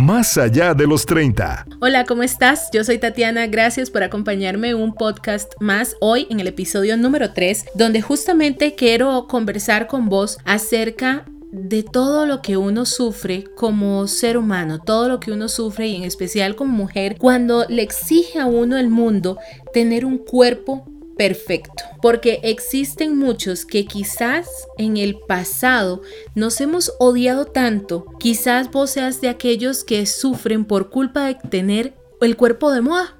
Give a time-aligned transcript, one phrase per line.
[0.00, 1.66] Más allá de los 30.
[1.78, 2.70] Hola, ¿cómo estás?
[2.72, 7.34] Yo soy Tatiana, gracias por acompañarme en un podcast más hoy en el episodio número
[7.34, 14.06] 3, donde justamente quiero conversar con vos acerca de todo lo que uno sufre como
[14.06, 18.38] ser humano, todo lo que uno sufre y en especial como mujer, cuando le exige
[18.38, 19.36] a uno el mundo
[19.74, 20.86] tener un cuerpo
[21.20, 24.48] perfecto, porque existen muchos que quizás
[24.78, 26.00] en el pasado
[26.34, 31.92] nos hemos odiado tanto, quizás vos seas de aquellos que sufren por culpa de tener
[32.22, 33.18] el cuerpo de moda,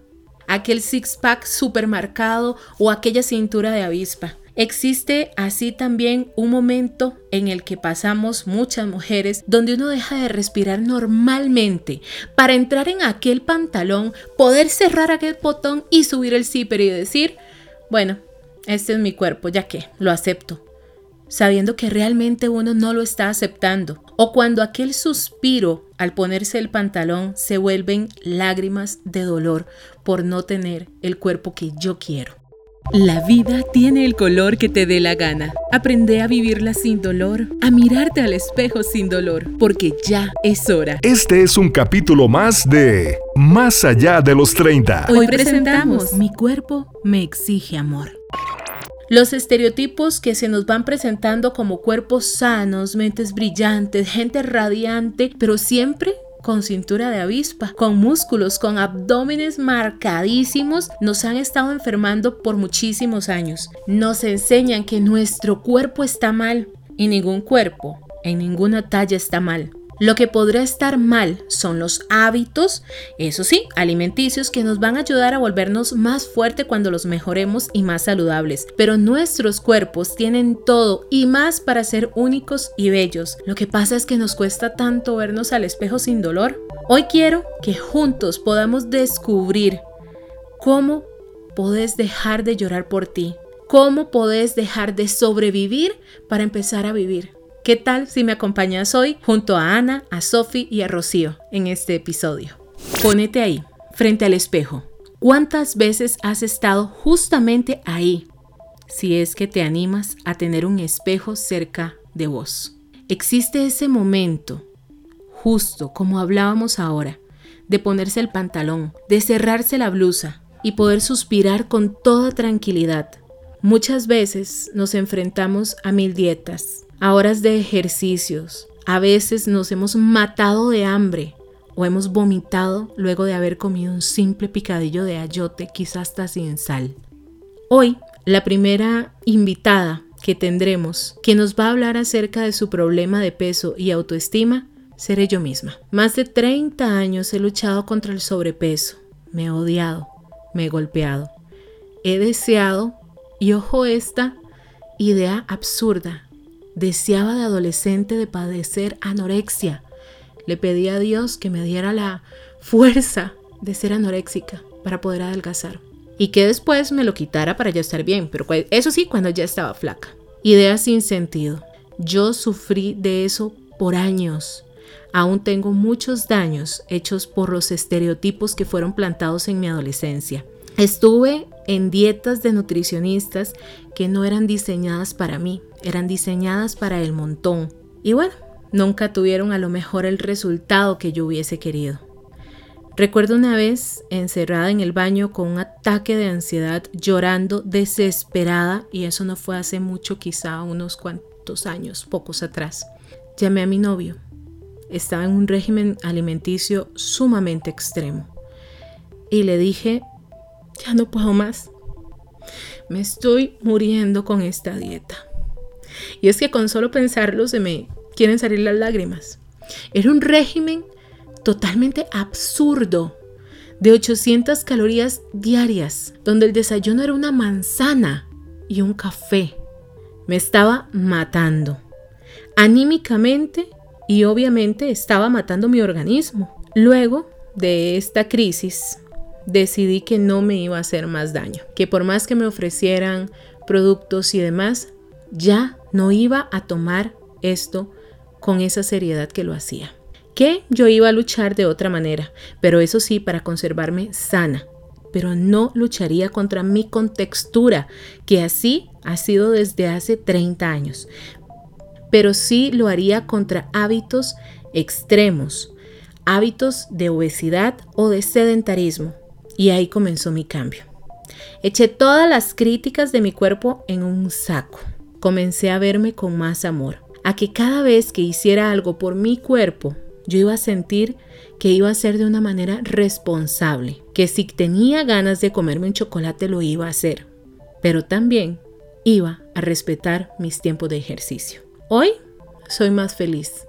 [0.49, 4.39] aquel six-pack supermercado o aquella cintura de avispa.
[4.57, 10.29] Existe así también un momento en el que pasamos muchas mujeres donde uno deja de
[10.29, 12.01] respirar normalmente
[12.35, 17.37] para entrar en aquel pantalón, poder cerrar aquel botón y subir el zipper y decir,
[17.91, 18.19] bueno,
[18.67, 20.65] este es mi cuerpo, ya que lo acepto,
[21.29, 24.03] sabiendo que realmente uno no lo está aceptando.
[24.17, 29.67] O cuando aquel suspiro al ponerse el pantalón se vuelven lágrimas de dolor
[30.05, 32.40] por no tener el cuerpo que yo quiero.
[32.93, 35.53] La vida tiene el color que te dé la gana.
[35.71, 40.99] Aprende a vivirla sin dolor, a mirarte al espejo sin dolor, porque ya es hora.
[41.03, 45.07] Este es un capítulo más de Más allá de los 30.
[45.09, 48.11] Hoy presentamos Mi cuerpo me exige amor.
[49.09, 55.59] Los estereotipos que se nos van presentando como cuerpos sanos, mentes brillantes, gente radiante, pero
[55.59, 56.13] siempre
[56.51, 63.29] con cintura de avispa, con músculos, con abdómenes marcadísimos, nos han estado enfermando por muchísimos
[63.29, 63.71] años.
[63.87, 69.71] Nos enseñan que nuestro cuerpo está mal y ningún cuerpo en ninguna talla está mal.
[70.01, 72.83] Lo que podrá estar mal son los hábitos,
[73.19, 77.69] eso sí, alimenticios que nos van a ayudar a volvernos más fuerte cuando los mejoremos
[77.75, 78.67] y más saludables.
[78.79, 83.37] Pero nuestros cuerpos tienen todo y más para ser únicos y bellos.
[83.45, 86.59] Lo que pasa es que nos cuesta tanto vernos al espejo sin dolor.
[86.89, 89.81] Hoy quiero que juntos podamos descubrir
[90.61, 91.05] cómo
[91.55, 93.35] podés dejar de llorar por ti,
[93.69, 95.93] cómo podés dejar de sobrevivir
[96.27, 97.40] para empezar a vivir.
[97.63, 101.67] ¿Qué tal si me acompañas hoy junto a Ana, a Sophie y a Rocío en
[101.67, 102.57] este episodio?
[103.03, 103.63] Ponete ahí,
[103.93, 104.85] frente al espejo.
[105.19, 108.27] ¿Cuántas veces has estado justamente ahí?
[108.89, 112.77] Si es que te animas a tener un espejo cerca de vos.
[113.09, 114.67] Existe ese momento,
[115.31, 117.19] justo como hablábamos ahora,
[117.69, 123.11] de ponerse el pantalón, de cerrarse la blusa y poder suspirar con toda tranquilidad.
[123.61, 128.69] Muchas veces nos enfrentamos a mil dietas, horas de ejercicios.
[128.87, 131.35] A veces nos hemos matado de hambre
[131.75, 136.59] o hemos vomitado luego de haber comido un simple picadillo de ayote, quizás hasta sin
[136.59, 136.95] sal.
[137.71, 137.97] Hoy,
[138.27, 143.33] la primera invitada que tendremos, que nos va a hablar acerca de su problema de
[143.33, 145.79] peso y autoestima, seré yo misma.
[145.91, 148.99] Más de 30 años he luchado contra el sobrepeso,
[149.33, 150.09] me he odiado,
[150.53, 151.31] me he golpeado,
[152.05, 152.95] he deseado,
[153.39, 154.37] y ojo esta
[154.99, 156.29] idea absurda,
[156.75, 159.83] Deseaba de adolescente de padecer anorexia.
[160.47, 162.23] Le pedí a Dios que me diera la
[162.61, 165.81] fuerza de ser anoréxica para poder adelgazar.
[166.19, 169.45] Y que después me lo quitara para ya estar bien, pero eso sí, cuando ya
[169.45, 170.09] estaba flaca.
[170.43, 171.63] Ideas sin sentido.
[171.99, 174.65] Yo sufrí de eso por años.
[175.13, 180.45] Aún tengo muchos daños hechos por los estereotipos que fueron plantados en mi adolescencia.
[180.81, 183.53] Estuve en dietas de nutricionistas
[183.95, 187.69] que no eran diseñadas para mí, eran diseñadas para el montón.
[188.03, 188.33] Y bueno,
[188.73, 192.01] nunca tuvieron a lo mejor el resultado que yo hubiese querido.
[192.97, 199.05] Recuerdo una vez encerrada en el baño con un ataque de ansiedad, llorando desesperada, y
[199.05, 202.87] eso no fue hace mucho, quizá unos cuantos años, pocos atrás.
[203.37, 204.17] Llamé a mi novio.
[204.89, 208.35] Estaba en un régimen alimenticio sumamente extremo.
[209.31, 210.01] Y le dije,
[210.85, 211.71] ya no puedo más.
[212.89, 215.17] Me estoy muriendo con esta dieta.
[216.21, 219.39] Y es que con solo pensarlo se me quieren salir las lágrimas.
[219.93, 220.85] Era un régimen
[221.45, 223.17] totalmente absurdo
[223.81, 228.29] de 800 calorías diarias, donde el desayuno era una manzana
[228.69, 229.55] y un café.
[230.27, 231.79] Me estaba matando.
[232.57, 233.69] Anímicamente
[234.07, 236.63] y obviamente estaba matando mi organismo.
[236.75, 238.99] Luego de esta crisis,
[239.47, 243.31] decidí que no me iba a hacer más daño, que por más que me ofrecieran
[243.67, 244.93] productos y demás,
[245.31, 247.91] ya no iba a tomar esto
[248.41, 249.93] con esa seriedad que lo hacía.
[250.35, 254.67] Que yo iba a luchar de otra manera, pero eso sí, para conservarme sana.
[255.13, 257.89] Pero no lucharía contra mi contextura,
[258.27, 261.09] que así ha sido desde hace 30 años.
[262.11, 264.35] Pero sí lo haría contra hábitos
[264.73, 265.73] extremos,
[266.25, 269.15] hábitos de obesidad o de sedentarismo.
[269.57, 270.85] Y ahí comenzó mi cambio.
[271.63, 274.81] Eché todas las críticas de mi cuerpo en un saco.
[275.21, 279.37] Comencé a verme con más amor, a que cada vez que hiciera algo por mi
[279.37, 279.95] cuerpo,
[280.27, 281.17] yo iba a sentir
[281.59, 285.93] que iba a ser de una manera responsable, que si tenía ganas de comerme un
[285.93, 287.27] chocolate lo iba a hacer,
[287.83, 288.59] pero también
[289.05, 291.63] iba a respetar mis tiempos de ejercicio.
[291.89, 292.13] Hoy
[292.69, 293.67] soy más feliz.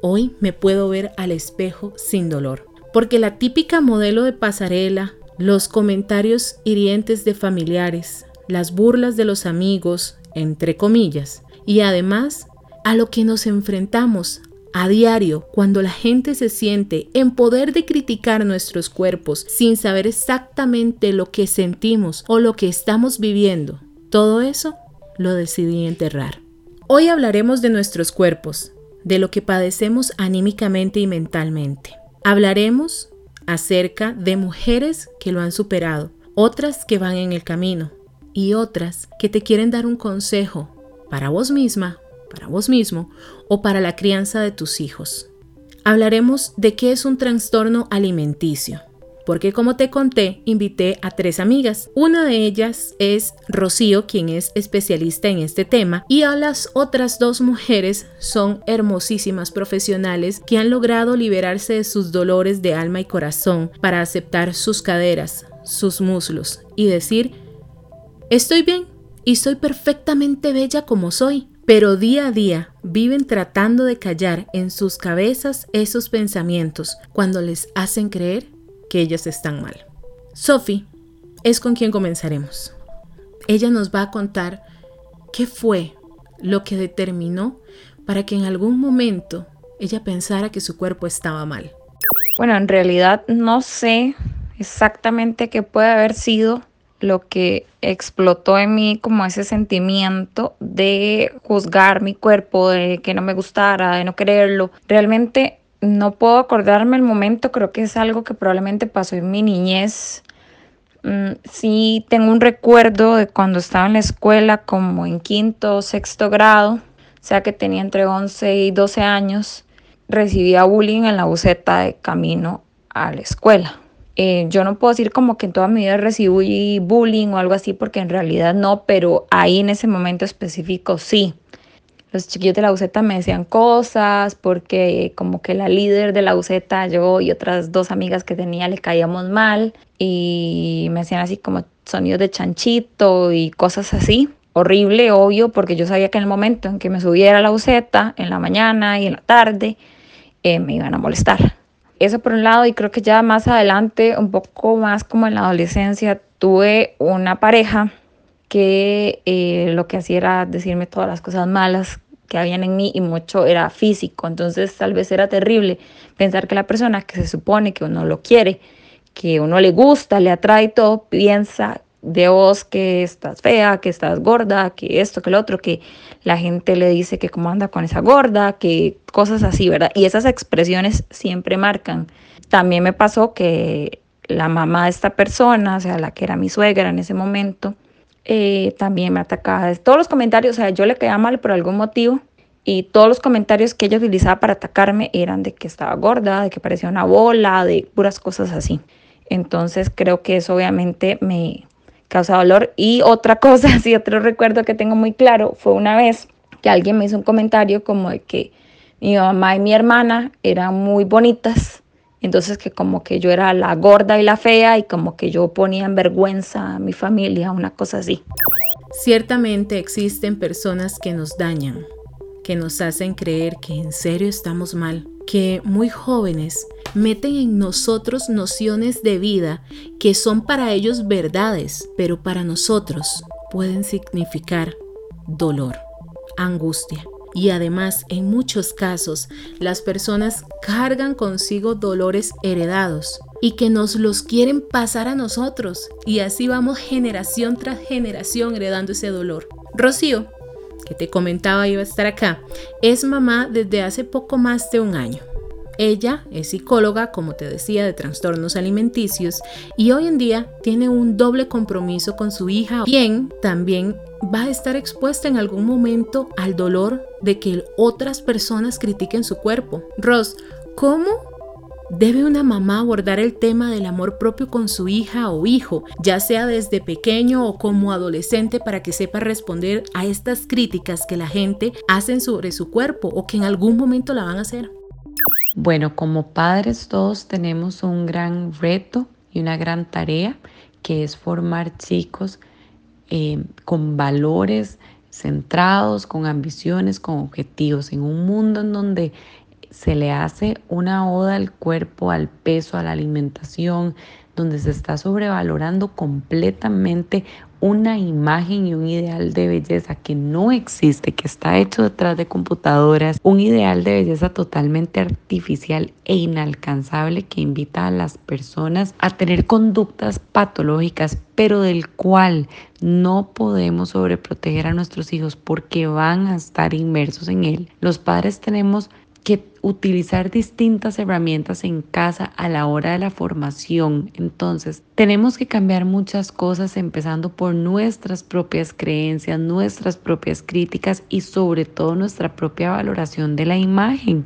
[0.00, 5.68] Hoy me puedo ver al espejo sin dolor, porque la típica modelo de pasarela, los
[5.68, 12.46] comentarios hirientes de familiares, las burlas de los amigos, entre comillas, y además
[12.84, 14.42] a lo que nos enfrentamos
[14.74, 20.06] a diario, cuando la gente se siente en poder de criticar nuestros cuerpos sin saber
[20.06, 24.74] exactamente lo que sentimos o lo que estamos viviendo, todo eso
[25.18, 26.40] lo decidí enterrar.
[26.88, 28.72] Hoy hablaremos de nuestros cuerpos,
[29.04, 32.01] de lo que padecemos anímicamente y mentalmente.
[32.24, 33.10] Hablaremos
[33.46, 37.90] acerca de mujeres que lo han superado, otras que van en el camino
[38.32, 40.68] y otras que te quieren dar un consejo
[41.10, 41.98] para vos misma
[42.32, 43.10] para vos mismo
[43.48, 45.28] o para la crianza de tus hijos.
[45.84, 48.80] Hablaremos de qué es un trastorno alimenticio,
[49.24, 51.90] porque como te conté, invité a tres amigas.
[51.94, 57.18] Una de ellas es Rocío, quien es especialista en este tema, y a las otras
[57.18, 63.04] dos mujeres son hermosísimas profesionales que han logrado liberarse de sus dolores de alma y
[63.04, 67.32] corazón para aceptar sus caderas, sus muslos y decir,
[68.30, 68.86] estoy bien
[69.24, 74.70] y soy perfectamente bella como soy pero día a día viven tratando de callar en
[74.70, 78.48] sus cabezas esos pensamientos cuando les hacen creer
[78.92, 79.86] que ellas están mal.
[80.34, 80.84] Sophie
[81.44, 82.74] es con quien comenzaremos.
[83.48, 84.62] Ella nos va a contar
[85.32, 85.94] qué fue
[86.42, 87.58] lo que determinó
[88.04, 89.46] para que en algún momento
[89.80, 91.72] ella pensara que su cuerpo estaba mal.
[92.36, 94.14] Bueno, en realidad no sé
[94.58, 96.60] exactamente qué puede haber sido
[97.00, 103.22] lo que explotó en mí como ese sentimiento de juzgar mi cuerpo, de que no
[103.22, 104.70] me gustara, de no quererlo.
[104.86, 109.42] Realmente no puedo acordarme el momento, creo que es algo que probablemente pasó en mi
[109.42, 110.22] niñez.
[111.02, 115.82] Mm, sí tengo un recuerdo de cuando estaba en la escuela como en quinto o
[115.82, 116.80] sexto grado, o
[117.20, 119.64] sea que tenía entre 11 y 12 años,
[120.08, 123.80] recibía bullying en la buceta de camino a la escuela.
[124.14, 127.54] Eh, yo no puedo decir como que en toda mi vida recibí bullying o algo
[127.54, 131.34] así, porque en realidad no, pero ahí en ese momento específico sí.
[132.12, 136.36] Los chiquillos de la UZ me decían cosas porque como que la líder de la
[136.36, 136.50] UZ,
[136.90, 141.64] yo y otras dos amigas que tenía le caíamos mal y me hacían así como
[141.86, 144.28] sonidos de chanchito y cosas así.
[144.52, 147.50] Horrible, obvio, porque yo sabía que en el momento en que me subiera a la
[147.50, 149.78] UZ, en la mañana y en la tarde,
[150.42, 151.54] eh, me iban a molestar.
[151.98, 155.36] Eso por un lado, y creo que ya más adelante, un poco más como en
[155.36, 157.90] la adolescencia, tuve una pareja
[158.52, 162.92] que eh, lo que hacía era decirme todas las cosas malas que habían en mí
[162.94, 164.26] y mucho era físico.
[164.26, 165.78] Entonces tal vez era terrible
[166.18, 168.60] pensar que la persona que se supone que uno lo quiere,
[169.14, 174.20] que uno le gusta, le atrae todo, piensa de vos que estás fea, que estás
[174.20, 175.80] gorda, que esto, que lo otro, que
[176.22, 179.92] la gente le dice que cómo anda con esa gorda, que cosas así, ¿verdad?
[179.94, 182.08] Y esas expresiones siempre marcan.
[182.50, 186.50] También me pasó que la mamá de esta persona, o sea, la que era mi
[186.50, 187.76] suegra en ese momento,
[188.24, 189.74] eh, también me atacaba.
[189.74, 192.20] Todos los comentarios, o sea, yo le caía mal por algún motivo
[192.64, 196.50] y todos los comentarios que ella utilizaba para atacarme eran de que estaba gorda, de
[196.50, 198.80] que parecía una bola, de puras cosas así.
[199.28, 201.64] Entonces creo que eso obviamente me,
[202.12, 202.72] causa dolor.
[202.76, 206.28] Y otra cosa, sí, otro recuerdo que tengo muy claro, fue una vez
[206.60, 208.52] que alguien me hizo un comentario como de que
[209.00, 211.81] mi mamá y mi hermana eran muy bonitas,
[212.22, 215.52] entonces que como que yo era la gorda y la fea y como que yo
[215.52, 218.22] ponía en vergüenza a mi familia, una cosa así.
[219.02, 221.84] Ciertamente existen personas que nos dañan,
[222.44, 228.28] que nos hacen creer que en serio estamos mal, que muy jóvenes meten en nosotros
[228.28, 229.62] nociones de vida
[229.98, 234.74] que son para ellos verdades, pero para nosotros pueden significar
[235.26, 235.76] dolor,
[236.36, 237.04] angustia.
[237.34, 244.22] Y además, en muchos casos, las personas cargan consigo dolores heredados y que nos los
[244.22, 245.88] quieren pasar a nosotros.
[246.04, 249.48] Y así vamos generación tras generación heredando ese dolor.
[249.74, 250.26] Rocío,
[250.86, 252.42] que te comentaba iba a estar acá,
[252.82, 255.31] es mamá desde hace poco más de un año.
[255.84, 259.42] Ella es psicóloga, como te decía, de trastornos alimenticios
[259.76, 263.96] y hoy en día tiene un doble compromiso con su hija, quien también
[264.32, 269.34] va a estar expuesta en algún momento al dolor de que otras personas critiquen su
[269.38, 269.82] cuerpo.
[269.98, 270.36] Ross,
[270.76, 271.08] ¿cómo
[271.90, 276.20] ¿Debe una mamá abordar el tema del amor propio con su hija o hijo, ya
[276.20, 281.26] sea desde pequeño o como adolescente, para que sepa responder a estas críticas que la
[281.26, 284.70] gente hace sobre su cuerpo o que en algún momento la van a hacer?
[285.54, 290.38] Bueno, como padres todos tenemos un gran reto y una gran tarea
[290.80, 292.40] que es formar chicos
[293.10, 294.78] eh, con valores
[295.10, 299.12] centrados, con ambiciones, con objetivos, en un mundo en donde
[299.68, 303.94] se le hace una oda al cuerpo, al peso, a la alimentación,
[304.34, 307.24] donde se está sobrevalorando completamente
[307.62, 312.26] una imagen y un ideal de belleza que no existe, que está hecho detrás de
[312.26, 319.10] computadoras, un ideal de belleza totalmente artificial e inalcanzable que invita a las personas a
[319.10, 322.48] tener conductas patológicas, pero del cual
[322.80, 327.68] no podemos sobreproteger a nuestros hijos porque van a estar inmersos en él.
[327.80, 328.90] Los padres tenemos
[329.62, 334.10] utilizar distintas herramientas en casa a la hora de la formación.
[334.14, 341.20] Entonces, tenemos que cambiar muchas cosas empezando por nuestras propias creencias, nuestras propias críticas y
[341.20, 344.24] sobre todo nuestra propia valoración de la imagen.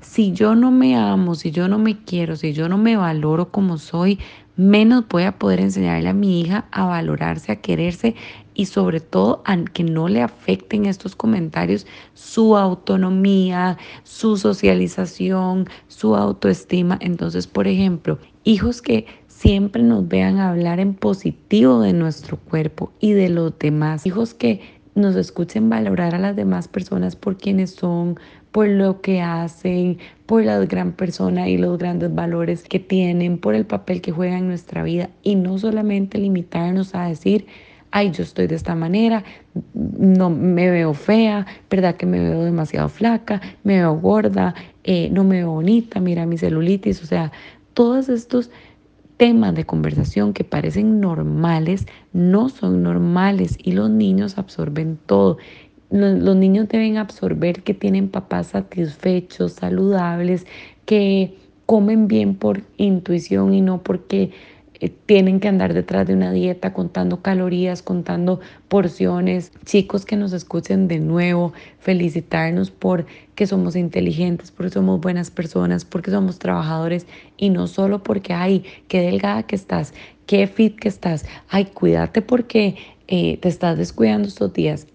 [0.00, 3.50] Si yo no me amo, si yo no me quiero, si yo no me valoro
[3.50, 4.18] como soy,
[4.56, 8.14] menos voy a poder enseñarle a mi hija a valorarse, a quererse
[8.60, 16.14] y sobre todo a que no le afecten estos comentarios su autonomía, su socialización, su
[16.14, 16.98] autoestima.
[17.00, 23.12] Entonces, por ejemplo, hijos que siempre nos vean hablar en positivo de nuestro cuerpo y
[23.12, 24.60] de los demás, hijos que
[24.94, 28.20] nos escuchen valorar a las demás personas por quienes son,
[28.52, 33.54] por lo que hacen, por la gran persona y los grandes valores que tienen, por
[33.54, 37.46] el papel que juegan en nuestra vida y no solamente limitarnos a decir,
[37.90, 39.24] ay, yo estoy de esta manera,
[39.74, 44.54] no me veo fea, verdad que me veo demasiado flaca, me veo gorda,
[44.84, 47.32] eh, no me veo bonita, mira mi celulitis, o sea,
[47.74, 48.50] todos estos
[49.20, 55.36] temas de conversación que parecen normales no son normales y los niños absorben todo.
[55.90, 60.46] Los, niños deben absorber que tienen papás satisfechos, saludables,
[60.86, 64.30] que comen bien por intuición y no porque
[64.80, 69.52] eh, tienen que andar detrás de una dieta contando calorías, contando porciones.
[69.64, 75.84] Chicos que nos escuchen de nuevo, felicitarnos por que somos inteligentes, porque somos buenas personas,
[75.84, 77.06] porque somos trabajadores
[77.36, 79.92] y no solo porque, ay, qué delgada que estás,
[80.26, 82.76] qué fit que estás, ay, cuídate porque
[83.08, 84.86] eh, te estás descuidando estos días.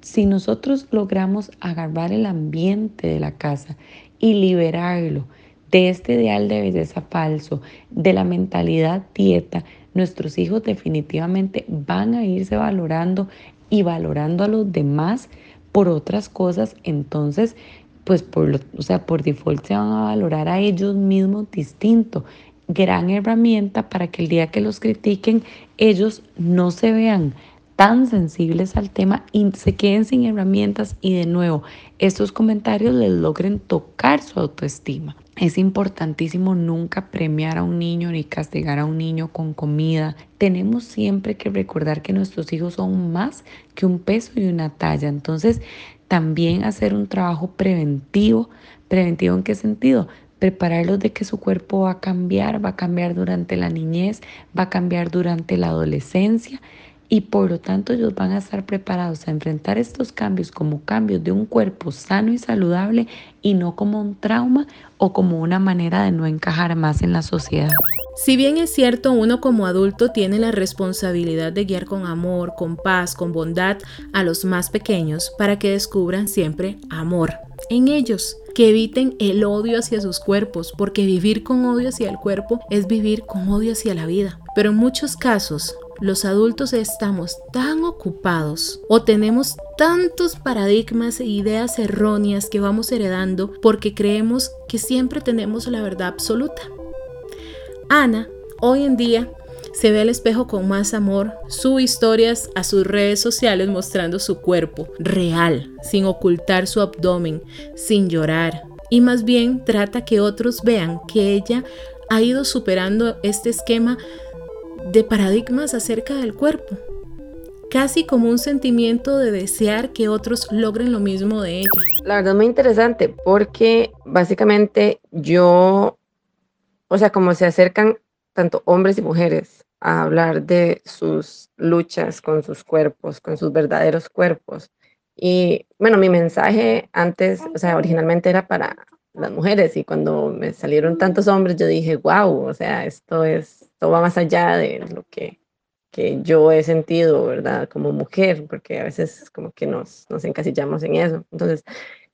[0.00, 3.76] Si nosotros logramos agarrar el ambiente de la casa
[4.18, 5.26] y liberarlo,
[5.70, 12.24] de este ideal de belleza falso, de la mentalidad dieta, nuestros hijos definitivamente van a
[12.24, 13.28] irse valorando
[13.70, 15.28] y valorando a los demás
[15.72, 17.56] por otras cosas, entonces
[18.04, 22.24] pues por, o sea, por default se van a valorar a ellos mismos distinto.
[22.68, 25.42] Gran herramienta para que el día que los critiquen
[25.76, 27.34] ellos no se vean
[27.74, 31.62] tan sensibles al tema y se queden sin herramientas y de nuevo
[31.98, 35.16] estos comentarios les logren tocar su autoestima.
[35.36, 40.16] Es importantísimo nunca premiar a un niño ni castigar a un niño con comida.
[40.38, 45.08] Tenemos siempre que recordar que nuestros hijos son más que un peso y una talla.
[45.08, 45.60] Entonces,
[46.08, 48.48] también hacer un trabajo preventivo.
[48.88, 50.08] ¿Preventivo en qué sentido?
[50.38, 54.22] Prepararlos de que su cuerpo va a cambiar, va a cambiar durante la niñez,
[54.58, 56.62] va a cambiar durante la adolescencia
[57.08, 61.22] y por lo tanto ellos van a estar preparados a enfrentar estos cambios como cambios
[61.22, 63.06] de un cuerpo sano y saludable
[63.42, 64.66] y no como un trauma
[64.98, 67.70] o como una manera de no encajar más en la sociedad.
[68.16, 72.76] Si bien es cierto, uno como adulto tiene la responsabilidad de guiar con amor, con
[72.76, 73.76] paz, con bondad
[74.14, 77.34] a los más pequeños para que descubran siempre amor
[77.70, 82.16] en ellos, que eviten el odio hacia sus cuerpos, porque vivir con odio hacia el
[82.16, 84.40] cuerpo es vivir con odio hacia la vida.
[84.54, 91.78] Pero en muchos casos, los adultos estamos tan ocupados o tenemos tantos paradigmas e ideas
[91.78, 96.62] erróneas que vamos heredando porque creemos que siempre tenemos la verdad absoluta.
[97.88, 98.28] Ana,
[98.60, 99.30] hoy en día,
[99.72, 104.40] se ve al espejo con más amor, sube historias a sus redes sociales mostrando su
[104.40, 107.42] cuerpo real, sin ocultar su abdomen,
[107.74, 111.62] sin llorar, y más bien trata que otros vean que ella
[112.08, 113.98] ha ido superando este esquema
[114.92, 116.76] de paradigmas acerca del cuerpo,
[117.70, 121.70] casi como un sentimiento de desear que otros logren lo mismo de ella.
[122.04, 125.98] La verdad es muy interesante porque básicamente yo,
[126.88, 127.98] o sea, como se acercan
[128.32, 134.08] tanto hombres y mujeres a hablar de sus luchas con sus cuerpos, con sus verdaderos
[134.08, 134.70] cuerpos.
[135.16, 138.76] Y bueno, mi mensaje antes, o sea, originalmente era para
[139.16, 143.62] las mujeres y cuando me salieron tantos hombres yo dije, wow, o sea, esto es,
[143.62, 145.40] esto va más allá de lo que,
[145.90, 147.68] que yo he sentido, ¿verdad?
[147.68, 151.24] Como mujer, porque a veces como que nos, nos encasillamos en eso.
[151.32, 151.64] Entonces,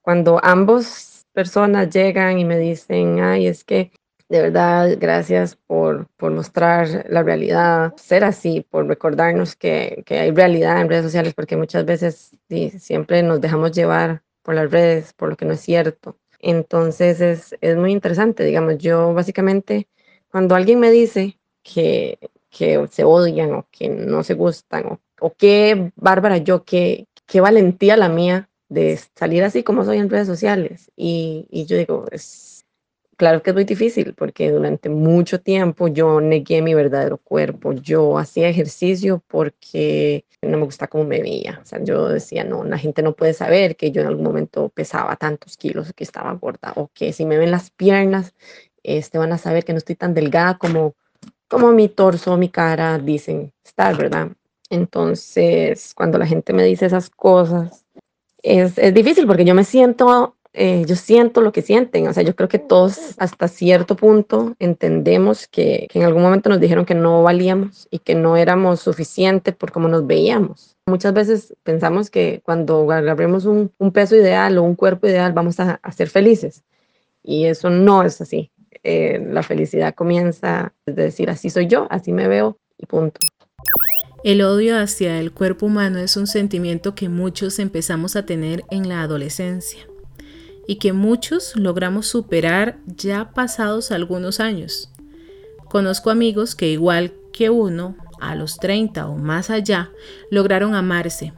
[0.02, 3.92] cuando ambos personas llegan y me dicen, ay, es que
[4.32, 10.30] de verdad, gracias por, por mostrar la realidad, ser así, por recordarnos que, que, hay
[10.30, 12.34] realidad en redes sociales, porque muchas veces
[12.78, 16.16] siempre nos dejamos llevar por las redes, por lo que no es cierto.
[16.42, 19.88] Entonces es, es muy interesante, digamos, yo básicamente,
[20.30, 22.18] cuando alguien me dice que,
[22.50, 27.40] que se odian o que no se gustan, o, o qué bárbara yo, qué, qué
[27.40, 30.90] valentía la mía de salir así como soy en redes sociales.
[30.96, 32.51] Y, y yo digo, es
[33.22, 37.72] claro que es muy difícil porque durante mucho tiempo yo negué mi verdadero cuerpo.
[37.72, 41.60] Yo hacía ejercicio porque no me gusta cómo me veía.
[41.62, 44.70] O sea, yo decía, no, la gente no puede saber que yo en algún momento
[44.70, 48.34] pesaba tantos kilos, que estaba gorda, o que si me ven las piernas,
[48.82, 50.96] este, van a saber que no estoy tan delgada como,
[51.46, 54.30] como mi torso, mi cara dicen estar, ¿verdad?
[54.68, 57.84] Entonces, cuando la gente me dice esas cosas,
[58.42, 62.22] es, es difícil porque yo me siento eh, yo siento lo que sienten, o sea,
[62.22, 66.84] yo creo que todos hasta cierto punto entendemos que, que, en algún momento nos dijeron
[66.84, 70.76] que no valíamos y que no éramos suficientes por cómo nos veíamos.
[70.86, 75.58] Muchas veces pensamos que cuando agarremos un, un peso ideal o un cuerpo ideal vamos
[75.58, 76.64] a, a ser felices
[77.22, 78.50] y eso no es así.
[78.82, 83.20] Eh, la felicidad comienza desde decir así soy yo, así me veo y punto.
[84.22, 88.88] El odio hacia el cuerpo humano es un sentimiento que muchos empezamos a tener en
[88.88, 89.86] la adolescencia
[90.66, 94.90] y que muchos logramos superar ya pasados algunos años.
[95.68, 99.90] Conozco amigos que igual que uno, a los 30 o más allá,
[100.30, 101.32] lograron amarse.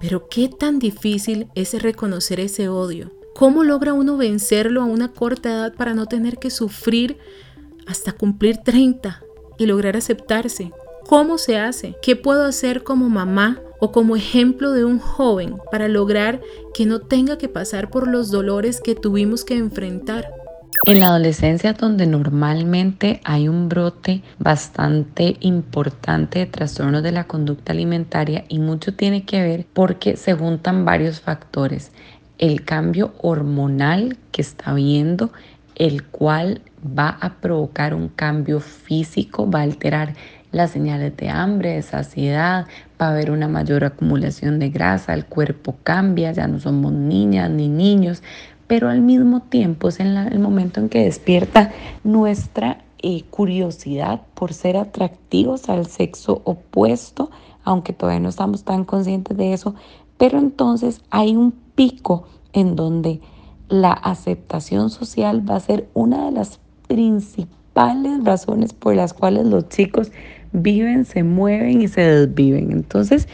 [0.00, 3.10] Pero qué tan difícil es reconocer ese odio.
[3.34, 7.18] ¿Cómo logra uno vencerlo a una corta edad para no tener que sufrir
[7.86, 9.22] hasta cumplir 30
[9.58, 10.72] y lograr aceptarse?
[11.06, 11.96] ¿Cómo se hace?
[12.02, 16.40] ¿Qué puedo hacer como mamá o como ejemplo de un joven para lograr
[16.74, 20.28] que no tenga que pasar por los dolores que tuvimos que enfrentar.
[20.86, 27.72] En la adolescencia donde normalmente hay un brote bastante importante de trastornos de la conducta
[27.72, 31.92] alimentaria y mucho tiene que ver porque se juntan varios factores.
[32.38, 35.30] El cambio hormonal que está viendo,
[35.74, 40.14] el cual va a provocar un cambio físico, va a alterar
[40.52, 42.66] las señales de hambre, de saciedad,
[43.00, 47.50] va a haber una mayor acumulación de grasa, el cuerpo cambia, ya no somos niñas
[47.50, 48.22] ni niños,
[48.66, 51.72] pero al mismo tiempo es en el momento en que despierta
[52.04, 57.30] nuestra eh, curiosidad por ser atractivos al sexo opuesto,
[57.64, 59.74] aunque todavía no estamos tan conscientes de eso,
[60.18, 63.20] pero entonces hay un pico en donde
[63.68, 69.68] la aceptación social va a ser una de las principales razones por las cuales los
[69.68, 70.12] chicos
[70.52, 72.72] viven, se mueven y se desviven.
[72.72, 73.28] Entonces,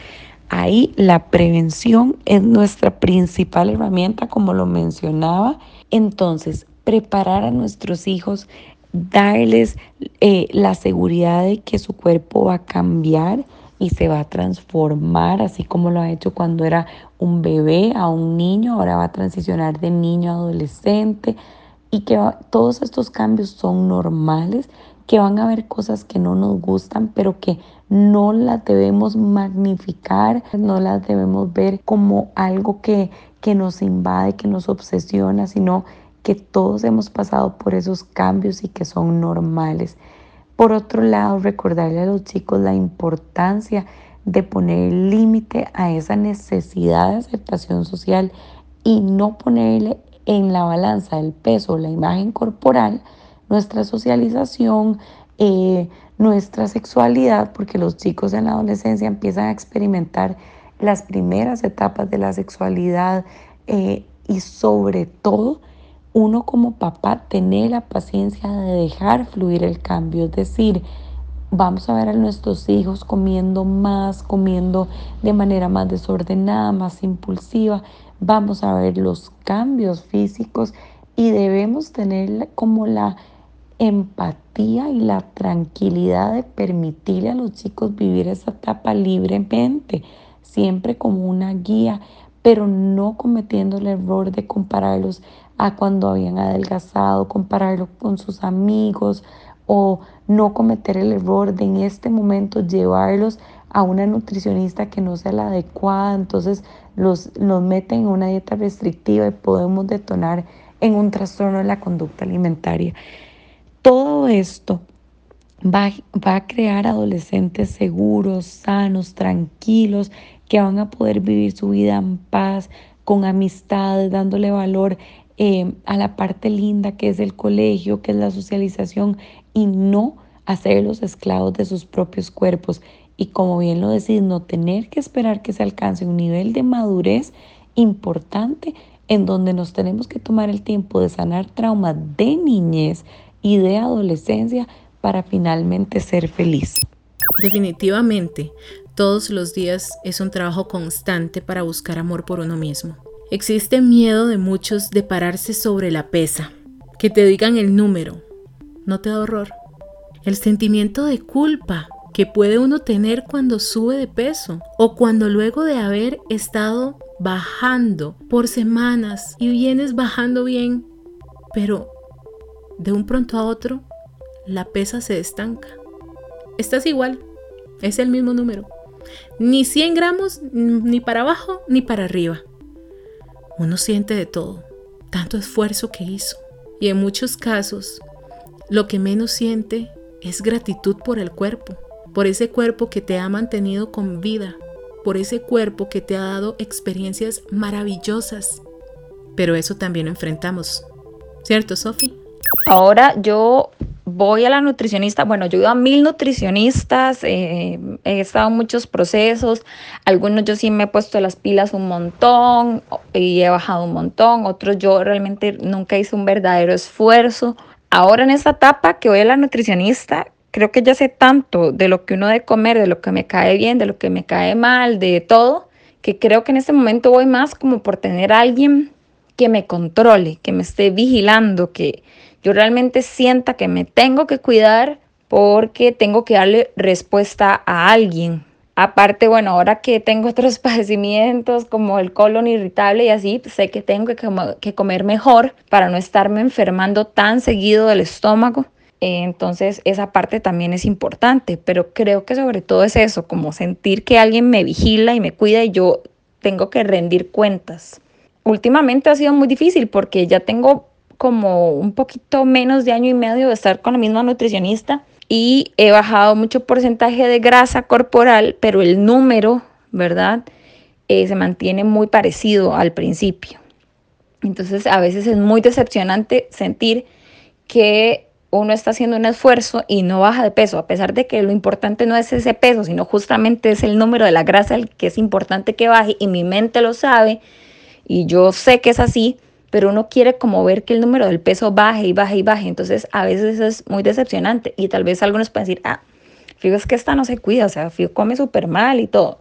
[0.49, 5.59] ahí la prevención es nuestra principal herramienta, como lo mencionaba.
[5.91, 8.47] Entonces, preparar a nuestros hijos,
[8.93, 9.77] darles
[10.21, 13.45] eh, la seguridad de que su cuerpo va a cambiar
[13.79, 16.87] y se va a transformar, así como lo ha hecho cuando era
[17.19, 21.35] un bebé a un niño, ahora va a transicionar de niño a adolescente
[21.91, 24.69] y que todos estos cambios son normales,
[25.07, 30.43] que van a haber cosas que no nos gustan, pero que no las debemos magnificar,
[30.53, 35.85] no las debemos ver como algo que, que nos invade, que nos obsesiona, sino
[36.23, 39.97] que todos hemos pasado por esos cambios y que son normales.
[40.57, 43.85] Por otro lado, recordarle a los chicos la importancia
[44.25, 48.33] de poner límite a esa necesidad de aceptación social
[48.83, 53.01] y no ponerle en la balanza el peso, la imagen corporal,
[53.49, 54.99] nuestra socialización,
[55.37, 60.37] eh, nuestra sexualidad, porque los chicos en la adolescencia empiezan a experimentar
[60.79, 63.25] las primeras etapas de la sexualidad
[63.67, 65.61] eh, y sobre todo
[66.13, 70.81] uno como papá tener la paciencia de dejar fluir el cambio, es decir,
[71.51, 74.87] vamos a ver a nuestros hijos comiendo más, comiendo
[75.21, 77.83] de manera más desordenada, más impulsiva,
[78.19, 80.73] vamos a ver los cambios físicos
[81.15, 83.17] y debemos tener como la
[83.79, 90.03] empatía y la tranquilidad de permitirle a los chicos vivir esa etapa libremente,
[90.41, 92.01] siempre como una guía,
[92.41, 95.21] pero no cometiendo el error de compararlos
[95.57, 99.23] a cuando habían adelgazado, compararlo con sus amigos
[99.65, 105.17] o no cometer el error de en este momento llevarlos a una nutricionista que no
[105.17, 106.63] sea la adecuada, entonces
[106.95, 110.45] los, los meten en una dieta restrictiva y podemos detonar
[110.79, 112.93] en un trastorno de la conducta alimentaria.
[113.87, 114.81] Todo esto
[115.65, 120.11] va, va a crear adolescentes seguros, sanos, tranquilos,
[120.49, 122.69] que van a poder vivir su vida en paz,
[123.05, 124.97] con amistad, dándole valor
[125.37, 129.15] eh, a la parte linda que es el colegio, que es la socialización,
[129.53, 132.81] y no hacerlos esclavos de sus propios cuerpos.
[133.15, 136.63] Y como bien lo decís, no tener que esperar que se alcance un nivel de
[136.63, 137.31] madurez
[137.75, 138.73] importante
[139.07, 143.05] en donde nos tenemos que tomar el tiempo de sanar traumas de niñez
[143.41, 144.67] y de adolescencia
[145.01, 146.79] para finalmente ser feliz.
[147.41, 148.51] Definitivamente,
[148.95, 152.97] todos los días es un trabajo constante para buscar amor por uno mismo.
[153.29, 156.51] Existe miedo de muchos de pararse sobre la pesa,
[156.97, 158.21] que te digan el número.
[158.85, 159.49] ¿No te da horror?
[160.23, 165.63] El sentimiento de culpa que puede uno tener cuando sube de peso o cuando luego
[165.63, 170.85] de haber estado bajando por semanas y vienes bajando bien,
[171.53, 171.89] pero
[172.77, 173.81] de un pronto a otro
[174.47, 175.67] la pesa se estanca.
[176.57, 177.19] Estás igual,
[177.81, 178.67] es el mismo número.
[179.39, 182.41] Ni 100 gramos, ni para abajo, ni para arriba.
[183.59, 184.63] Uno siente de todo,
[185.09, 186.37] tanto esfuerzo que hizo.
[186.79, 187.99] Y en muchos casos,
[188.69, 191.75] lo que menos siente es gratitud por el cuerpo,
[192.13, 194.57] por ese cuerpo que te ha mantenido con vida,
[195.03, 198.61] por ese cuerpo que te ha dado experiencias maravillosas.
[199.35, 200.85] Pero eso también enfrentamos,
[201.43, 202.26] ¿cierto, Sophie?
[202.65, 203.71] Ahora yo
[204.03, 208.55] voy a la nutricionista, bueno, yo he ido a mil nutricionistas, eh, he estado en
[208.55, 209.65] muchos procesos,
[210.05, 214.45] algunos yo sí me he puesto las pilas un montón y he bajado un montón,
[214.45, 217.57] otros yo realmente nunca hice un verdadero esfuerzo.
[217.89, 221.87] Ahora en esta etapa que voy a la nutricionista, creo que ya sé tanto de
[221.89, 224.25] lo que uno debe comer, de lo que me cae bien, de lo que me
[224.25, 225.67] cae mal, de todo,
[226.01, 228.91] que creo que en este momento voy más como por tener alguien
[229.35, 232.03] que me controle, que me esté vigilando, que
[232.47, 238.45] yo realmente sienta que me tengo que cuidar porque tengo que darle respuesta a alguien.
[238.73, 243.69] Aparte, bueno, ahora que tengo otros padecimientos como el colon irritable y así, pues sé
[243.69, 244.15] que tengo
[244.61, 248.65] que, comer mejor para no estarme enfermando tan seguido del estómago.
[249.01, 254.05] Entonces, esa parte también es importante, pero creo que sobre todo es eso, como sentir
[254.05, 256.01] que alguien me vigila y me cuida y yo
[256.39, 257.99] tengo que rendir cuentas.
[258.45, 263.13] Últimamente ha sido muy difícil porque ya tengo como un poquito menos de año y
[263.13, 268.55] medio de estar con la misma nutricionista y he bajado mucho porcentaje de grasa corporal,
[268.59, 270.43] pero el número, ¿verdad?
[271.07, 273.59] Eh, se mantiene muy parecido al principio.
[274.41, 277.05] Entonces a veces es muy decepcionante sentir
[277.67, 281.41] que uno está haciendo un esfuerzo y no baja de peso, a pesar de que
[281.41, 284.89] lo importante no es ese peso, sino justamente es el número de la grasa el
[284.89, 287.41] que es importante que baje y mi mente lo sabe
[288.07, 289.37] y yo sé que es así,
[289.69, 292.67] pero uno quiere como ver que el número del peso baje y baje y baje.
[292.67, 296.01] Entonces a veces es muy decepcionante y tal vez algunos pueden decir, ah,
[296.57, 299.39] fíjate es que esta no se cuida, o sea, Fijo come súper mal y todo.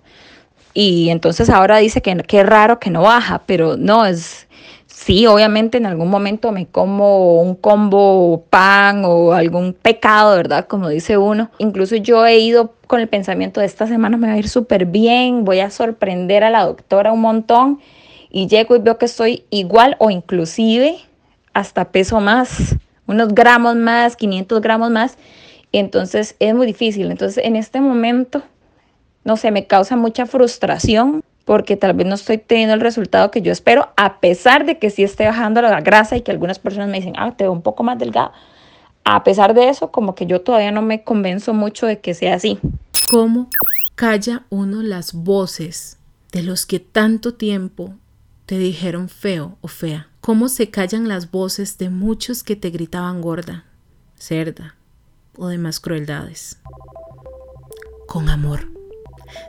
[0.74, 4.46] Y entonces ahora dice que qué raro que no baja, pero no, es,
[4.86, 10.66] sí, obviamente en algún momento me como un combo pan o algún pecado, ¿verdad?
[10.66, 11.50] Como dice uno.
[11.58, 14.84] Incluso yo he ido con el pensamiento de esta semana me va a ir súper
[14.84, 17.80] bien, voy a sorprender a la doctora un montón
[18.30, 20.98] y llego y veo que estoy igual o inclusive
[21.54, 25.16] hasta peso más, unos gramos más, 500 gramos más.
[25.72, 27.10] Entonces es muy difícil.
[27.10, 28.42] Entonces en este momento,
[29.24, 33.40] no sé, me causa mucha frustración porque tal vez no estoy teniendo el resultado que
[33.40, 36.88] yo espero, a pesar de que sí esté bajando la grasa y que algunas personas
[36.88, 38.32] me dicen, ah, te veo un poco más delgada.
[39.04, 42.34] A pesar de eso, como que yo todavía no me convenzo mucho de que sea
[42.34, 42.58] así.
[43.08, 43.48] ¿Cómo
[43.94, 45.98] calla uno las voces
[46.32, 47.94] de los que tanto tiempo
[48.46, 50.08] te dijeron feo o fea.
[50.20, 53.64] Cómo se callan las voces de muchos que te gritaban gorda,
[54.14, 54.76] cerda
[55.36, 56.58] o demás crueldades.
[58.06, 58.70] Con amor.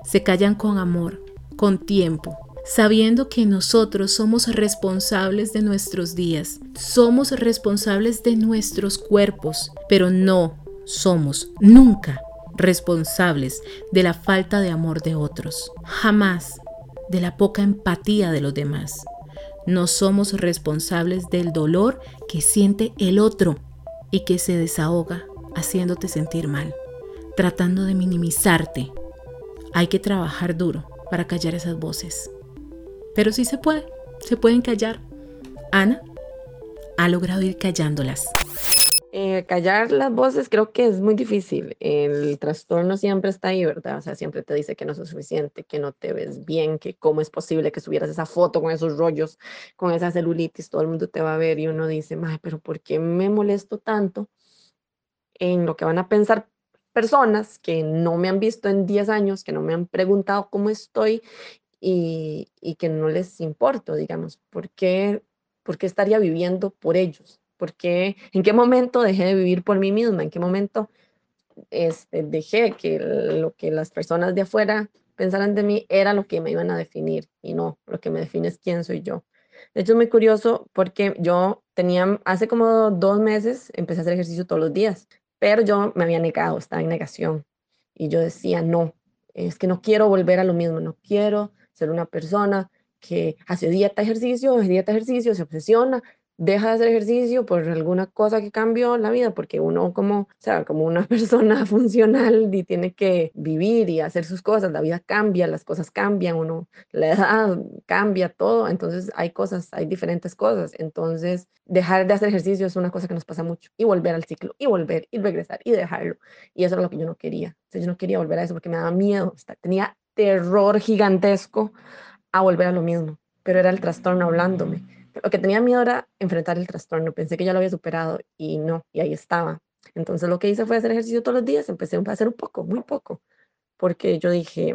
[0.03, 1.23] Se callan con amor,
[1.55, 9.71] con tiempo, sabiendo que nosotros somos responsables de nuestros días, somos responsables de nuestros cuerpos,
[9.87, 12.19] pero no somos nunca
[12.55, 15.71] responsables de la falta de amor de otros.
[15.83, 16.59] Jamás
[17.09, 19.05] de la poca empatía de los demás.
[19.65, 23.57] No somos responsables del dolor que siente el otro
[24.11, 26.73] y que se desahoga haciéndote sentir mal,
[27.35, 28.91] tratando de minimizarte.
[29.73, 32.31] Hay que trabajar duro para callar esas voces.
[33.15, 33.85] Pero sí se puede,
[34.19, 35.01] se pueden callar.
[35.71, 36.01] Ana
[36.97, 38.27] ha logrado ir callándolas.
[39.19, 41.75] Eh, callar las voces creo que es muy difícil.
[41.79, 43.97] El trastorno siempre está ahí, ¿verdad?
[43.97, 46.95] O sea, siempre te dice que no es suficiente, que no te ves bien, que
[46.95, 49.39] cómo es posible que subieras esa foto con esos rollos,
[49.75, 52.79] con esa celulitis, todo el mundo te va a ver y uno dice, pero ¿por
[52.81, 54.29] qué me molesto tanto
[55.39, 56.47] en lo que van a pensar
[56.93, 60.69] personas que no me han visto en 10 años, que no me han preguntado cómo
[60.69, 61.23] estoy
[61.79, 64.37] y, y que no les importo, digamos?
[64.51, 65.23] ¿Por qué,
[65.63, 67.41] ¿Por qué estaría viviendo por ellos?
[67.57, 70.89] Porque en qué momento dejé de vivir por mí misma, en qué momento
[71.71, 76.39] este, dejé que lo que las personas de afuera pensaran de mí era lo que
[76.39, 79.23] me iban a definir y no, lo que me define es quién soy yo.
[79.73, 84.13] De hecho, es muy curioso porque yo tenía, hace como dos meses, empecé a hacer
[84.13, 85.07] ejercicio todos los días,
[85.39, 87.45] pero yo me había negado, estaba en negación.
[87.93, 88.93] Y yo decía, no,
[89.33, 93.69] es que no quiero volver a lo mismo, no quiero ser una persona que hace
[93.69, 96.01] dieta, ejercicio, dieta, ejercicio, se obsesiona,
[96.37, 100.27] deja de hacer ejercicio por alguna cosa que cambió la vida, porque uno como, o
[100.37, 104.99] sea, como una persona funcional y tiene que vivir y hacer sus cosas, la vida
[104.99, 110.73] cambia, las cosas cambian, uno, la edad cambia todo, entonces hay cosas, hay diferentes cosas,
[110.77, 114.23] entonces dejar de hacer ejercicio es una cosa que nos pasa mucho y volver al
[114.23, 116.15] ciclo y volver y regresar y dejarlo.
[116.53, 118.53] Y eso es lo que yo no quería, o yo no quería volver a eso
[118.53, 121.73] porque me daba miedo, tenía terror gigantesco
[122.31, 126.07] a volver a lo mismo, pero era el trastorno hablándome lo que tenía miedo era
[126.19, 127.13] enfrentar el trastorno.
[127.13, 129.59] Pensé que ya lo había superado y no, y ahí estaba.
[129.95, 131.69] Entonces lo que hice fue hacer ejercicio todos los días.
[131.69, 133.21] Empecé a hacer un poco, muy poco,
[133.77, 134.73] porque yo dije,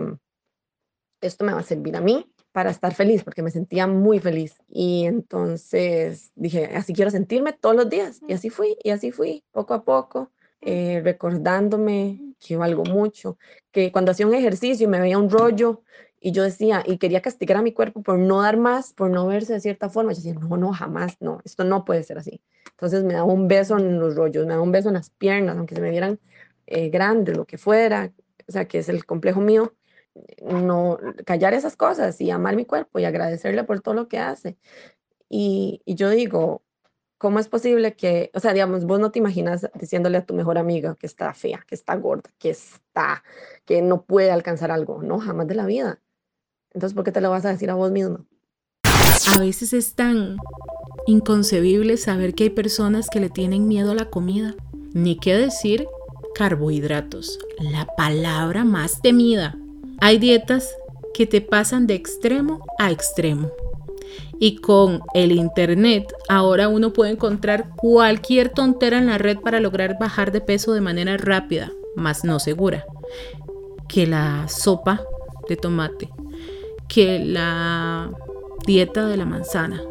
[1.21, 4.57] esto me va a servir a mí para estar feliz, porque me sentía muy feliz.
[4.69, 8.21] Y entonces dije, así quiero sentirme todos los días.
[8.29, 13.39] Y así fui, y así fui, poco a poco, eh, recordándome que valgo mucho,
[13.71, 15.83] que cuando hacía un ejercicio y me veía un rollo,
[16.23, 19.27] y yo decía, y quería castigar a mi cuerpo por no dar más, por no
[19.27, 20.13] verse de cierta forma.
[20.13, 22.41] Yo decía, no, no, jamás, no, esto no puede ser así.
[22.71, 25.57] Entonces me daba un beso en los rollos, me daba un beso en las piernas,
[25.57, 26.21] aunque se me vieran
[26.67, 28.13] eh, grandes, lo que fuera,
[28.49, 29.75] o sea, que es el complejo mío,
[30.43, 34.57] no callar esas cosas y amar mi cuerpo y agradecerle por todo lo que hace.
[35.29, 36.63] Y, y yo digo,
[37.19, 40.59] ¿cómo es posible que, o sea, digamos, vos no te imaginas diciéndole a tu mejor
[40.59, 43.25] amiga que está fea, que está gorda, que está,
[43.65, 45.03] que no puede alcanzar algo?
[45.03, 46.01] No, jamás de la vida.
[46.75, 48.25] Entonces, ¿por qué te lo vas a decir a vos mismo?
[49.35, 50.37] A veces es tan
[51.07, 54.55] inconcebible saber que hay personas que le tienen miedo a la comida.
[54.93, 55.87] Ni qué decir
[56.35, 59.57] carbohidratos, la palabra más temida.
[60.01, 60.75] Hay dietas
[61.15, 63.51] que te pasan de extremo a extremo.
[64.39, 69.97] Y con el Internet ahora uno puede encontrar cualquier tontera en la red para lograr
[70.01, 72.85] bajar de peso de manera rápida, más no segura.
[73.89, 75.03] Que la sopa
[75.49, 76.11] de tomate,
[76.93, 78.13] que la
[78.67, 79.83] dieta de la manzana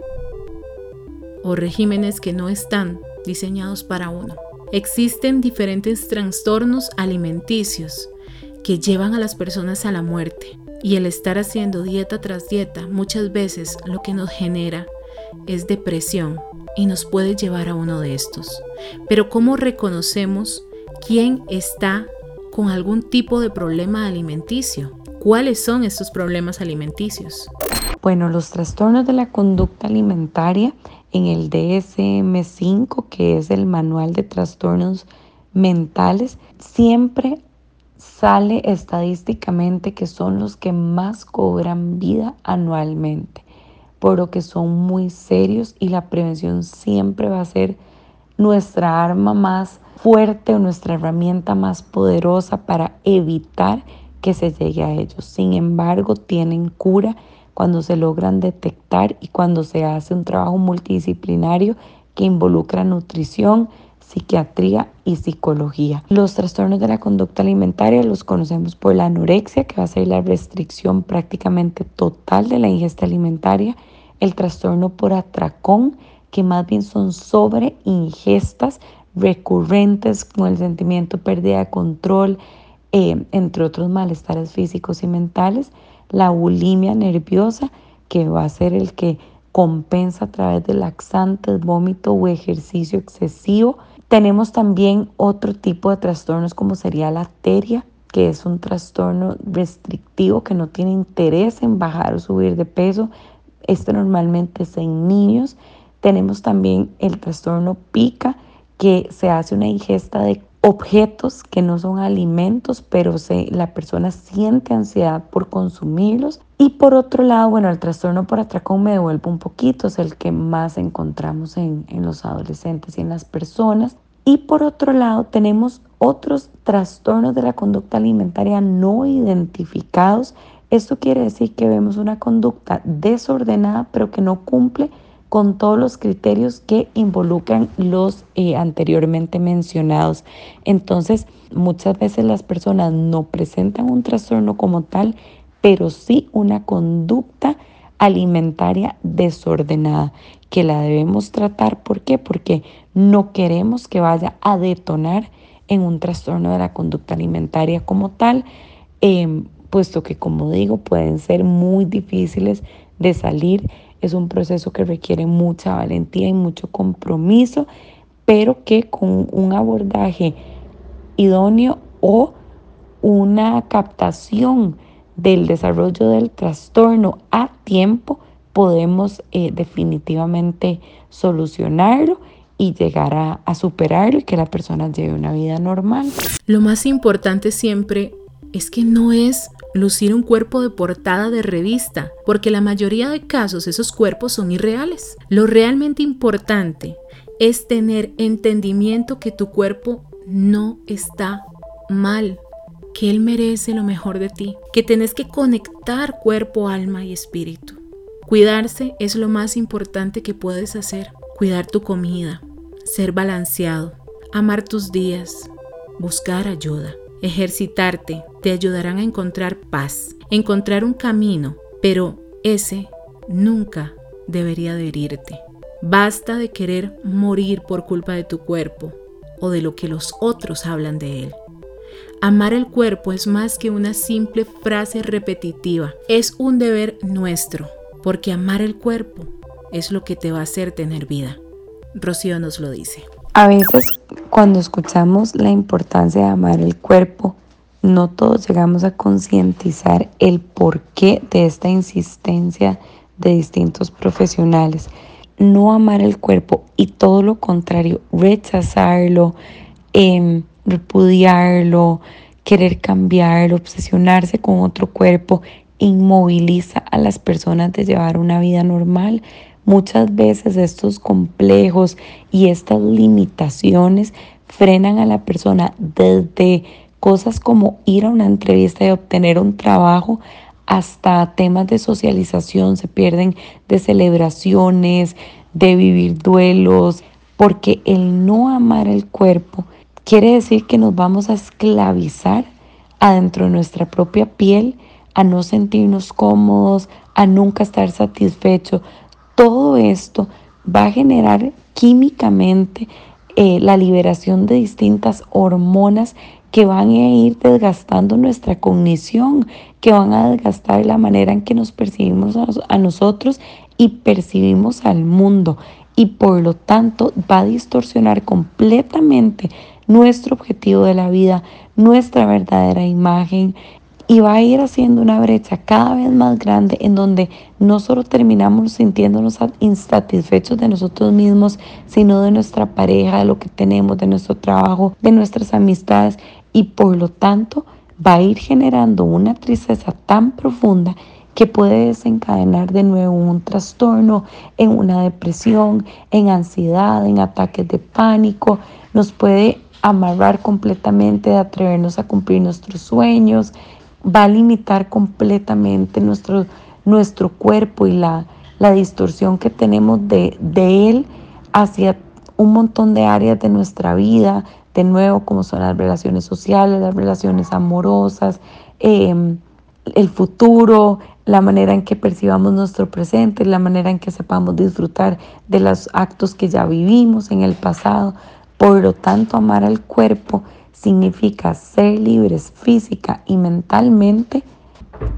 [1.44, 4.36] o regímenes que no están diseñados para uno.
[4.72, 8.08] Existen diferentes trastornos alimenticios
[8.64, 12.86] que llevan a las personas a la muerte y el estar haciendo dieta tras dieta
[12.88, 14.86] muchas veces lo que nos genera
[15.48, 16.40] es depresión
[16.78, 18.62] y nos puede llevar a uno de estos.
[19.10, 20.68] Pero ¿cómo reconocemos
[21.08, 22.06] quién está
[22.52, 25.01] con algún tipo de problema alimenticio?
[25.21, 27.47] ¿Cuáles son estos problemas alimenticios?
[28.01, 30.73] Bueno, los trastornos de la conducta alimentaria
[31.12, 35.05] en el DSM5, que es el manual de trastornos
[35.53, 37.39] mentales, siempre
[37.97, 43.43] sale estadísticamente que son los que más cobran vida anualmente,
[43.99, 47.77] por lo que son muy serios y la prevención siempre va a ser
[48.39, 53.84] nuestra arma más fuerte o nuestra herramienta más poderosa para evitar
[54.21, 55.25] que se llegue a ellos.
[55.25, 57.15] Sin embargo, tienen cura
[57.53, 61.75] cuando se logran detectar y cuando se hace un trabajo multidisciplinario
[62.15, 66.03] que involucra nutrición, psiquiatría y psicología.
[66.10, 70.07] Los trastornos de la conducta alimentaria los conocemos por la anorexia, que va a ser
[70.07, 73.75] la restricción prácticamente total de la ingesta alimentaria,
[74.19, 75.97] el trastorno por atracón,
[76.29, 78.79] que más bien son sobre ingestas
[79.15, 82.38] recurrentes con el sentimiento de pérdida de control,
[82.91, 85.71] eh, entre otros malestares físicos y mentales,
[86.10, 87.71] la bulimia nerviosa,
[88.08, 89.17] que va a ser el que
[89.51, 93.77] compensa a través de laxantes, vómito o ejercicio excesivo.
[94.08, 100.43] Tenemos también otro tipo de trastornos como sería la teria, que es un trastorno restrictivo
[100.43, 103.10] que no tiene interés en bajar o subir de peso.
[103.63, 105.56] Esto normalmente es en niños.
[106.01, 108.38] Tenemos también el trastorno pica,
[108.77, 114.12] que se hace una ingesta de objetos que no son alimentos, pero se, la persona
[114.12, 116.39] siente ansiedad por consumirlos.
[116.58, 120.15] Y por otro lado, bueno, el trastorno por atracón me devuelve un poquito, es el
[120.15, 123.97] que más encontramos en, en los adolescentes y en las personas.
[124.24, 130.36] Y por otro lado, tenemos otros trastornos de la conducta alimentaria no identificados.
[130.69, 134.91] Esto quiere decir que vemos una conducta desordenada, pero que no cumple
[135.32, 140.26] con todos los criterios que involucran los eh, anteriormente mencionados.
[140.65, 145.15] Entonces, muchas veces las personas no presentan un trastorno como tal,
[145.62, 147.56] pero sí una conducta
[147.98, 150.12] alimentaria desordenada
[150.50, 151.82] que la debemos tratar.
[151.82, 152.17] ¿Por qué?
[152.17, 152.63] Porque
[152.94, 155.32] no queremos que vaya a detonar
[155.70, 158.44] en un trastorno de la conducta alimentaria como tal,
[159.00, 162.63] em, puesto que, como digo, pueden ser muy difíciles
[163.00, 163.70] de salir.
[164.02, 167.68] Es un proceso que requiere mucha valentía y mucho compromiso,
[168.26, 170.36] pero que con un abordaje
[171.18, 172.34] idóneo o
[173.02, 174.78] una captación
[175.16, 178.20] del desarrollo del trastorno a tiempo,
[178.54, 182.20] podemos eh, definitivamente solucionarlo
[182.58, 186.12] y llegar a, a superarlo y que la persona lleve una vida normal.
[186.46, 188.14] Lo más importante siempre
[188.54, 193.25] es que no es lucir un cuerpo de portada de revista, porque la mayoría de
[193.25, 195.15] casos esos cuerpos son irreales.
[195.29, 196.97] Lo realmente importante
[197.39, 201.43] es tener entendimiento que tu cuerpo no está
[201.89, 202.39] mal,
[202.93, 207.75] que Él merece lo mejor de ti, que tenés que conectar cuerpo, alma y espíritu.
[208.27, 211.12] Cuidarse es lo más importante que puedes hacer.
[211.38, 212.41] Cuidar tu comida,
[212.86, 213.93] ser balanceado,
[214.31, 215.49] amar tus días,
[215.99, 222.88] buscar ayuda, ejercitarte, te ayudarán a encontrar paz, encontrar un camino, pero ese
[223.27, 223.93] nunca
[224.27, 225.39] debería de herirte.
[225.81, 228.93] Basta de querer morir por culpa de tu cuerpo
[229.39, 231.34] o de lo que los otros hablan de él.
[232.21, 237.67] Amar el cuerpo es más que una simple frase repetitiva, es un deber nuestro,
[238.03, 239.23] porque amar el cuerpo
[239.71, 241.39] es lo que te va a hacer tener vida.
[241.95, 243.03] Rocío nos lo dice.
[243.34, 243.88] A veces
[244.30, 247.38] cuando escuchamos la importancia de amar el cuerpo,
[247.82, 252.78] no todos llegamos a concientizar el porqué de esta insistencia
[253.17, 254.89] de distintos profesionales.
[255.38, 259.34] No amar el cuerpo y todo lo contrario, rechazarlo,
[259.94, 262.02] eh, repudiarlo,
[262.44, 265.41] querer cambiarlo, obsesionarse con otro cuerpo,
[265.78, 269.24] inmoviliza a las personas de llevar una vida normal.
[269.65, 271.97] Muchas veces estos complejos
[272.32, 274.13] y estas limitaciones
[274.47, 276.63] frenan a la persona desde
[277.00, 280.19] cosas como ir a una entrevista y obtener un trabajo
[280.65, 283.36] hasta temas de socialización, se pierden
[283.67, 285.15] de celebraciones,
[285.54, 287.04] de vivir duelos,
[287.38, 289.65] porque el no amar el cuerpo
[290.04, 292.45] Quiere decir que nos vamos a esclavizar
[293.00, 294.76] adentro de nuestra propia piel,
[295.13, 298.82] a no sentirnos cómodos, a nunca estar satisfechos.
[299.36, 300.28] Todo esto
[300.63, 302.88] va a generar químicamente
[303.36, 306.15] eh, la liberación de distintas hormonas
[306.52, 309.48] que van a ir desgastando nuestra cognición,
[309.80, 313.39] que van a desgastar la manera en que nos percibimos a nosotros
[313.78, 315.58] y percibimos al mundo.
[315.96, 319.50] Y por lo tanto va a distorsionar completamente
[319.88, 321.44] nuestro objetivo de la vida,
[321.76, 323.56] nuestra verdadera imagen
[324.12, 328.04] y va a ir haciendo una brecha cada vez más grande en donde no solo
[328.04, 334.08] terminamos sintiéndonos insatisfechos de nosotros mismos, sino de nuestra pareja, de lo que tenemos, de
[334.08, 336.19] nuestro trabajo, de nuestras amistades
[336.52, 337.65] y por lo tanto
[338.06, 340.93] va a ir generando una tristeza tan profunda
[341.34, 344.26] que puede desencadenar de nuevo un trastorno,
[344.58, 348.60] en una depresión, en ansiedad, en ataques de pánico,
[348.93, 353.54] nos puede amarrar completamente, de atrevernos a cumplir nuestros sueños,
[354.04, 356.46] va a limitar completamente nuestro,
[356.86, 358.26] nuestro cuerpo y la,
[358.60, 361.06] la distorsión que tenemos de, de él
[361.54, 361.98] hacia
[362.38, 366.96] un montón de áreas de nuestra vida, de nuevo como son las relaciones sociales, las
[366.96, 368.40] relaciones amorosas,
[368.80, 369.38] em,
[369.96, 375.18] el futuro, la manera en que percibamos nuestro presente, la manera en que sepamos disfrutar
[375.48, 378.16] de los actos que ya vivimos en el pasado.
[378.58, 380.44] Por lo tanto, amar al cuerpo
[380.82, 384.44] significa ser libres física y mentalmente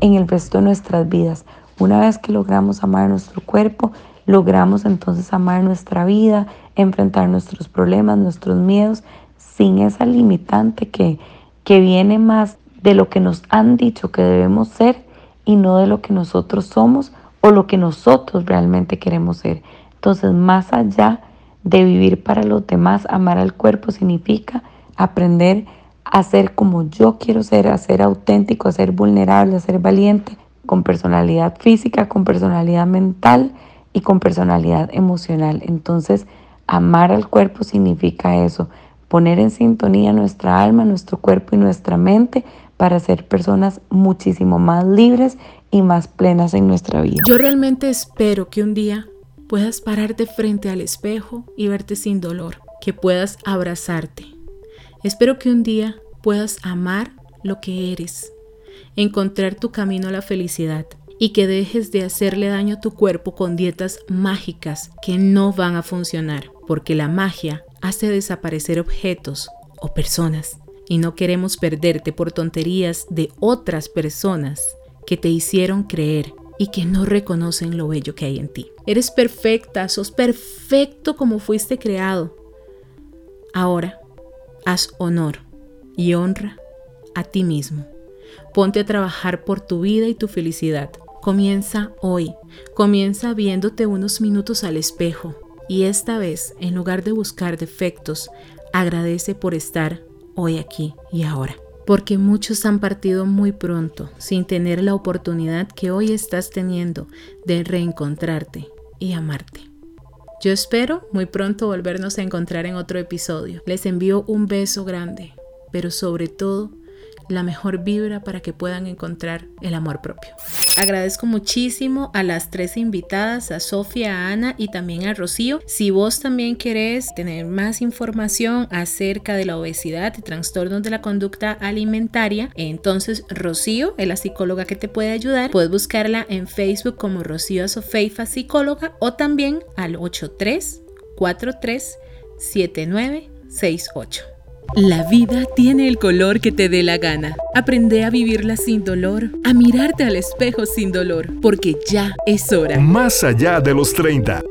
[0.02, 1.45] en el resto de nuestras vidas.
[1.80, 3.94] Una vez que logramos amar nuestro cuerpo,
[4.25, 9.04] logramos entonces amar nuestra vida, enfrentar nuestros problemas, nuestros miedos,
[9.37, 11.17] sin esa limitante que,
[11.63, 15.06] que viene más de lo que nos han dicho que debemos ser
[15.46, 19.63] y no de lo que nosotros somos o lo que nosotros realmente queremos ser.
[19.94, 21.21] Entonces, más allá
[21.63, 24.62] de vivir para los demás, amar al cuerpo significa
[24.96, 25.65] aprender
[26.04, 30.37] a ser como yo quiero ser, a ser auténtico, a ser vulnerable, a ser valiente,
[30.65, 33.52] con personalidad física, con personalidad mental
[33.94, 35.62] y con personalidad emocional.
[35.65, 36.25] Entonces,
[36.67, 38.69] amar al cuerpo significa eso,
[39.08, 42.44] poner en sintonía nuestra alma, nuestro cuerpo y nuestra mente
[42.77, 45.37] para ser personas muchísimo más libres
[45.71, 47.23] y más plenas en nuestra vida.
[47.27, 49.08] Yo realmente espero que un día
[49.48, 54.33] puedas pararte frente al espejo y verte sin dolor, que puedas abrazarte.
[55.04, 57.12] Espero que un día puedas amar
[57.43, 58.31] lo que eres,
[58.95, 60.85] encontrar tu camino a la felicidad
[61.19, 65.75] y que dejes de hacerle daño a tu cuerpo con dietas mágicas que no van
[65.75, 69.49] a funcionar, porque la magia hace desaparecer objetos
[69.81, 74.62] o personas y no queremos perderte por tonterías de otras personas
[75.06, 78.71] que te hicieron creer y que no reconocen lo bello que hay en ti.
[78.85, 82.37] Eres perfecta, sos perfecto como fuiste creado.
[83.54, 83.99] Ahora,
[84.65, 85.39] haz honor
[85.95, 86.57] y honra
[87.15, 87.85] a ti mismo.
[88.53, 90.91] Ponte a trabajar por tu vida y tu felicidad.
[91.21, 92.33] Comienza hoy.
[92.75, 95.35] Comienza viéndote unos minutos al espejo.
[95.69, 98.29] Y esta vez, en lugar de buscar defectos,
[98.73, 100.03] agradece por estar
[100.35, 101.55] hoy aquí y ahora.
[101.85, 107.07] Porque muchos han partido muy pronto sin tener la oportunidad que hoy estás teniendo
[107.45, 108.67] de reencontrarte
[108.99, 109.73] y amarte.
[110.44, 113.63] Yo espero muy pronto volvernos a encontrar en otro episodio.
[113.65, 115.31] Les envío un beso grande,
[115.71, 116.69] pero sobre todo
[117.30, 120.32] la mejor vibra para que puedan encontrar el amor propio.
[120.78, 125.60] Agradezco muchísimo a las tres invitadas, a Sofía, a Ana y también a Rocío.
[125.65, 131.02] Si vos también querés tener más información acerca de la obesidad y trastornos de la
[131.02, 135.52] conducta alimentaria, entonces Rocío es la psicóloga que te puede ayudar.
[135.52, 141.98] Puedes buscarla en Facebook como Rocío Sofeifa Psicóloga o también al 8343
[142.38, 144.33] 7968.
[144.75, 147.35] La vida tiene el color que te dé la gana.
[147.53, 152.79] Aprende a vivirla sin dolor, a mirarte al espejo sin dolor, porque ya es hora.
[152.79, 154.41] Más allá de los 30.